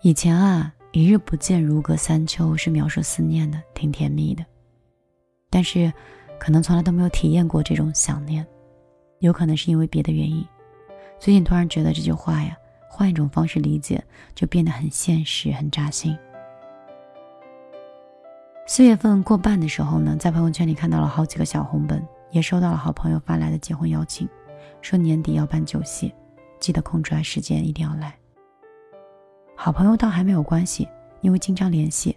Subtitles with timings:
[0.00, 4.46] 以前啊，一日不见如隔三秋是描述思念的，挺甜蜜的。
[5.50, 5.92] 但是，
[6.38, 8.46] 可能从来都没有体验过这种想念，
[9.18, 10.46] 有可能是因为别的原因。
[11.18, 12.56] 最近突然觉得这句话呀，
[12.88, 14.00] 换一种方式理解，
[14.36, 16.16] 就变得很现实、很扎心。
[18.68, 24.28] 四月份过半的时候呢，在朋友圈里看到了好几个小红本，也收到了好朋友发来的结婚邀请，
[24.80, 26.14] 说年底要办酒席，
[26.60, 28.16] 记得空出来时间一定要来。
[29.60, 30.88] 好朋友倒还没有关系，
[31.20, 32.16] 因为经常联系，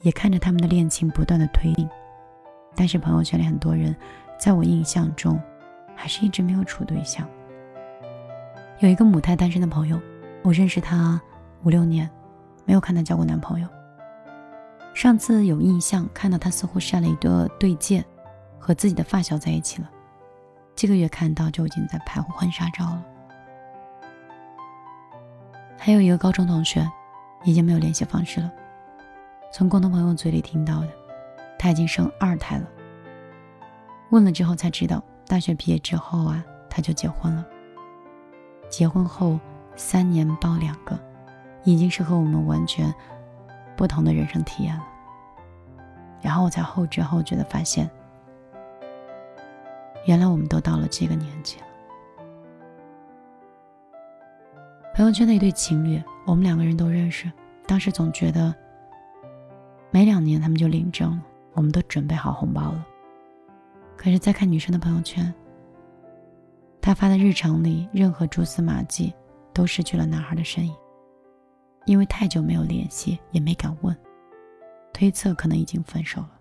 [0.00, 1.86] 也看着他们的恋情不断的推进。
[2.74, 3.94] 但是朋友圈里很多人，
[4.38, 5.38] 在我印象中，
[5.94, 7.28] 还是一直没有处对象。
[8.78, 10.00] 有一个母胎单身的朋友，
[10.42, 11.20] 我认识他
[11.62, 12.08] 五六年，
[12.64, 13.68] 没有看他交过男朋友。
[14.94, 18.02] 上次有印象看到他似乎晒了一个对戒，
[18.58, 19.90] 和自己的发小在一起了。
[20.74, 23.04] 这个月看到就已经在拍婚纱照了。
[25.84, 26.88] 还有一个高中同学，
[27.42, 28.48] 已经没有联系方式了。
[29.52, 30.88] 从共同朋友嘴里听到的，
[31.58, 32.64] 他已经生二胎了。
[34.10, 37.44] 问了之后才知道，大学毕业之后啊，他就结婚了。
[38.68, 39.40] 结婚后
[39.74, 40.96] 三年抱两个，
[41.64, 42.94] 已经是和我们完全。
[43.76, 44.84] 不同的人生体验了，
[46.20, 47.90] 然后我才后知后觉的发现，
[50.06, 51.66] 原来我们都到了这个年纪了。
[54.94, 57.30] 朋友圈的一对情侣，我们两个人都认识，
[57.66, 58.54] 当时总觉得，
[59.90, 61.22] 没两年他们就领证了，
[61.54, 62.86] 我们都准备好红包了。
[63.96, 65.32] 可是再看女生的朋友圈，
[66.82, 69.14] 她发的日常里任何蛛丝马迹，
[69.54, 70.74] 都失去了男孩的身影。
[71.86, 73.96] 因为太久没有联系，也没敢问，
[74.92, 76.32] 推测可能已经分手了。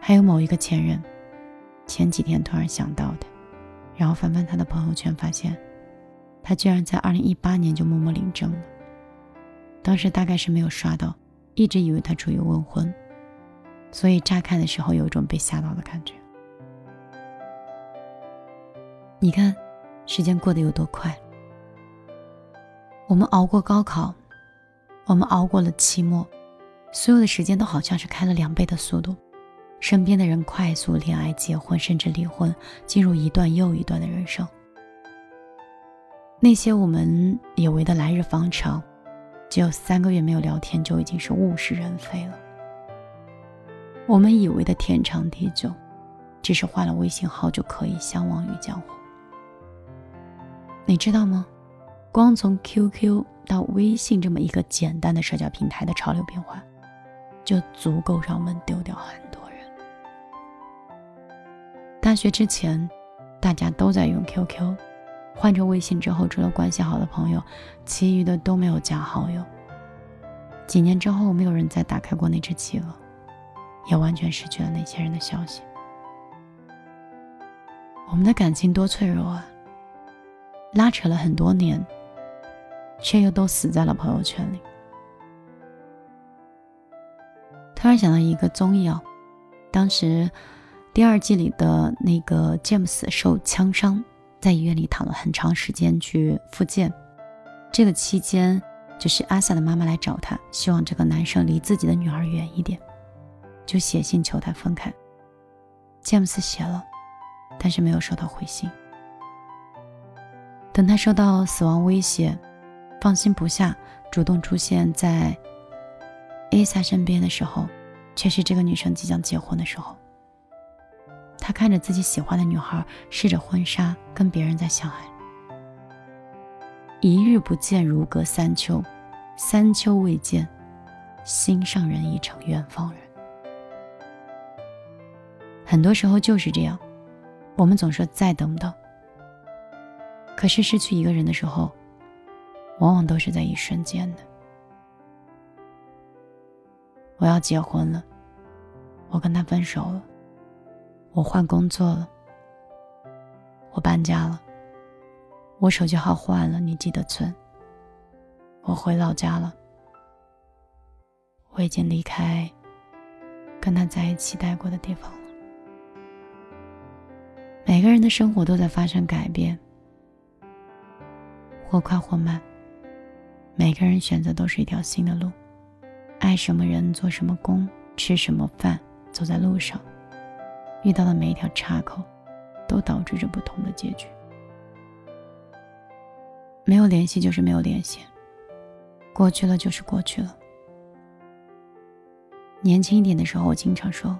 [0.00, 1.00] 还有某一个前任，
[1.86, 3.26] 前几天突然想到的，
[3.94, 5.54] 然后翻翻他的朋友圈，发现
[6.48, 8.58] 他居然在二零一八年就默默领证了。
[9.82, 11.12] 当时大概是没有刷到，
[11.56, 12.94] 一直以为他处于未婚，
[13.90, 16.14] 所以乍看的时候有一种被吓到的感觉。
[19.18, 19.52] 你看，
[20.06, 21.12] 时间过得有多快。
[23.08, 24.14] 我们熬过高考，
[25.06, 26.24] 我们熬过了期末，
[26.92, 29.16] 所有的时间都好像是开了两倍的速度。
[29.80, 32.54] 身边的人快速恋爱、结婚，甚至离婚，
[32.86, 34.46] 进入一段又一段的人生。
[36.38, 38.82] 那些我们以为的来日方长，
[39.48, 42.38] 只有三个月没有聊天，就已经是物是人非了。
[44.06, 45.72] 我们以为的天长地久，
[46.42, 48.88] 只是换了微信号就可以相忘于江湖。
[50.84, 51.46] 你知道吗？
[52.12, 56.62] 光从 QQ 到微信这么一个简单的社交平台的潮流变化，
[57.44, 59.58] 就足够让我们丢掉很多人。
[62.00, 62.88] 大学之前，
[63.40, 64.76] 大家都在用 QQ，
[65.36, 67.40] 换成微信之后，除了关系好的朋友，
[67.84, 69.44] 其余的都没有加好友。
[70.66, 72.86] 几年之后，没有人再打开过那只企鹅，
[73.88, 75.62] 也完全失去了那些人的消息。
[78.08, 79.46] 我们的感情多脆弱啊！
[80.72, 81.84] 拉扯了很多年。
[82.98, 84.60] 却又都死在了朋友圈里。
[87.74, 89.02] 突然想到一个综艺哦，
[89.70, 90.30] 当时
[90.94, 94.02] 第二季里的那个詹姆斯受枪伤，
[94.40, 96.92] 在医院里躺了很长时间去复健。
[97.72, 98.62] 这个期间，
[98.98, 102.78] 就是阿萨的妈妈来找他，希望这个男生离自己的女儿远一点，
[103.64, 104.92] 就写信求他分开。
[106.00, 106.82] 詹姆斯写了，
[107.58, 108.70] 但是没有收到回信。
[110.72, 112.38] 等他收到死亡威胁。
[112.98, 113.76] 放心不下，
[114.10, 115.36] 主动出现在
[116.50, 117.68] A 萨身边的时候，
[118.16, 119.94] 却是这个女生即将结婚的时候。
[121.46, 124.96] 他看着自己喜欢的女孩试着婚纱，跟别人在相爱。
[127.00, 128.82] 一日不见如隔三秋，
[129.36, 130.48] 三秋未见，
[131.22, 133.00] 心上人已成远方人。
[135.64, 136.76] 很多时候就是这样，
[137.54, 138.74] 我们总说再等等，
[140.36, 141.70] 可是失去一个人的时候。
[142.80, 144.22] 往往都是在一瞬间的。
[147.18, 148.04] 我要结婚了，
[149.10, 150.02] 我跟他分手了，
[151.16, 152.06] 我换工作了，
[153.72, 154.38] 我搬家了，
[155.58, 157.34] 我手机号换了，你记得存。
[158.60, 159.54] 我回老家了，
[161.52, 162.46] 我已经离开
[163.58, 165.18] 跟他在一起待过的地方了。
[167.64, 169.58] 每个人的生活都在发生改变，
[171.66, 172.38] 或快或慢。
[173.54, 175.32] 每个人选择都是一条新的路，
[176.20, 177.66] 爱什么人，做什么工，
[177.96, 178.78] 吃什么饭，
[179.10, 179.80] 走在路上，
[180.82, 182.02] 遇到的每一条岔口，
[182.68, 184.06] 都导致着不同的结局。
[186.64, 188.00] 没有联系就是没有联系，
[189.14, 190.36] 过去了就是过去了。
[192.60, 194.18] 年轻一点的时候，我经常说：“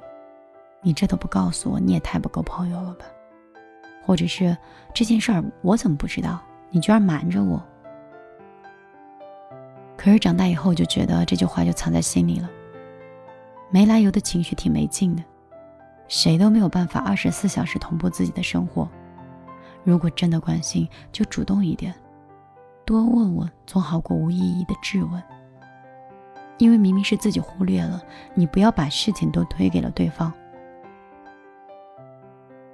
[0.82, 3.06] 你这都不告诉我，你也太不够朋友了吧？”
[4.04, 4.56] 或者是
[4.94, 6.40] 这件事儿我怎么不知道？
[6.70, 7.60] 你居然瞒着我。
[9.96, 12.48] 可是长大以后，就觉得这句话就藏在心里了。
[13.70, 15.24] 没来由的情绪挺没劲的，
[16.08, 18.88] 谁都没有办法二十四小时同步自己的生活。
[19.84, 21.94] 如果真的关心，就主动一点，
[22.84, 25.22] 多问问总好过无意义的质问。
[26.58, 28.02] 因为明明是自己忽略了，
[28.34, 30.32] 你不要把事情都推给了对方。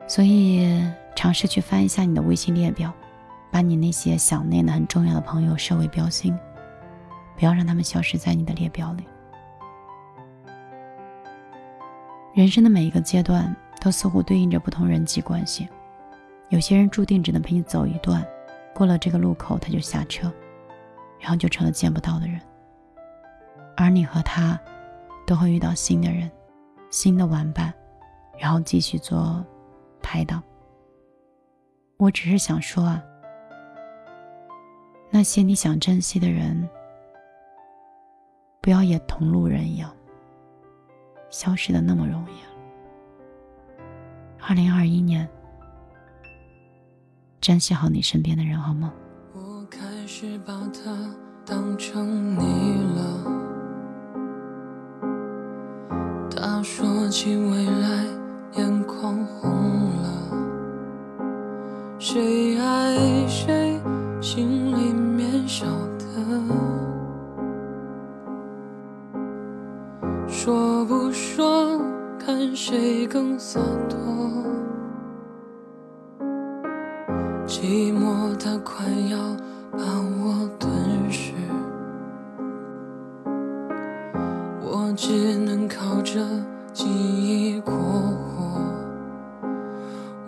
[0.06, 0.82] 所以
[1.16, 2.92] 尝试去翻一下你的微信列表，
[3.50, 6.38] 把你那些想念的很重要的朋友设为标星，
[7.36, 9.04] 不要让他们消失在你的列表里。
[12.34, 15.68] 人生的每一个阶段都似乎对应着不同人际关系，
[16.48, 18.26] 有些人注定只能陪你走一段，
[18.74, 20.32] 过了这个路口他就下车，
[21.20, 22.40] 然后就成了见不到的人。
[23.76, 24.58] 而你和他，
[25.26, 26.30] 都会遇到新的人，
[26.90, 27.72] 新的玩伴，
[28.38, 29.44] 然后继续做
[30.02, 30.42] 拍档。
[31.98, 33.02] 我只是想说啊，
[35.10, 36.68] 那些你想珍惜的人，
[38.62, 39.94] 不要也同路人一样，
[41.32, 42.34] 消失的那么容易。
[44.38, 45.28] 二零二一年，
[47.40, 48.92] 珍惜好你身边的人，好吗？
[49.34, 50.94] 我开始把他
[51.46, 53.40] 当成你了。
[56.30, 58.01] 他说起未来，
[72.72, 73.98] 谁更洒脱。
[77.46, 79.18] 寂寞它快要
[79.72, 79.78] 把
[80.24, 80.72] 我吞
[81.10, 81.34] 噬。
[84.62, 86.26] 我只能靠着
[86.72, 88.58] 记忆过活。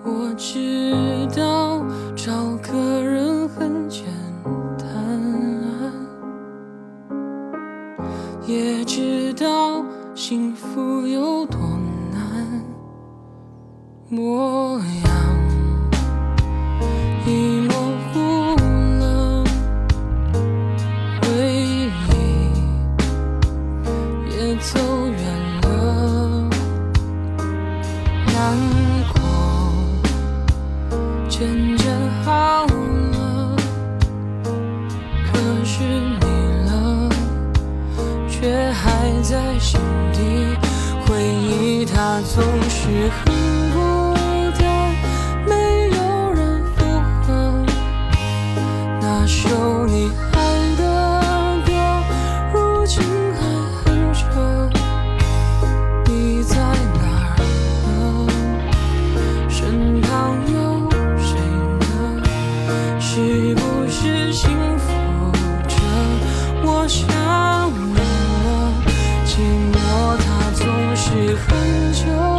[0.02, 1.82] 我知道
[2.14, 4.04] 找个人很简
[4.76, 4.86] 单，
[8.46, 9.82] 也知道
[10.14, 11.73] 幸福有多。
[14.10, 14.84] 模样
[17.26, 17.28] 已
[17.68, 17.72] 模
[18.12, 18.54] 糊
[19.00, 19.44] 了，
[21.22, 21.90] 回忆
[24.30, 25.22] 也走远
[25.62, 25.64] 了。
[49.26, 50.38] 那首你爱
[50.76, 50.82] 的
[51.64, 51.72] 歌，
[52.52, 53.40] 如今还
[53.72, 54.20] 哼着。
[56.04, 57.00] 你在哪
[57.32, 57.40] 儿？
[57.86, 57.88] 呢？
[59.48, 60.54] 身旁有
[61.18, 61.40] 谁
[61.80, 62.20] 呢？
[63.00, 64.84] 是不是幸福
[65.68, 65.74] 着？
[66.62, 66.86] 我？
[66.86, 67.98] 想你了，
[69.24, 69.40] 寂
[69.72, 69.74] 寞
[70.18, 70.60] 它总
[70.94, 71.48] 是很
[71.94, 72.33] 久。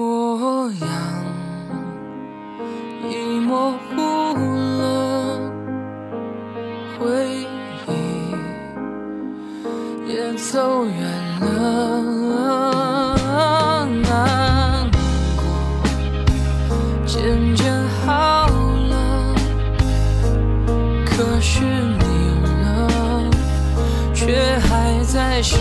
[0.00, 0.88] 模样
[3.10, 4.00] 已模糊
[4.78, 5.38] 了，
[6.98, 7.04] 回
[7.86, 7.90] 忆
[10.10, 10.96] 也走远
[11.42, 13.14] 了。
[14.02, 14.90] 难
[15.36, 15.44] 过
[17.04, 17.70] 渐渐
[18.06, 19.34] 好了。
[21.04, 22.04] 可是你
[22.40, 23.28] 呢？
[24.14, 25.60] 却还在想。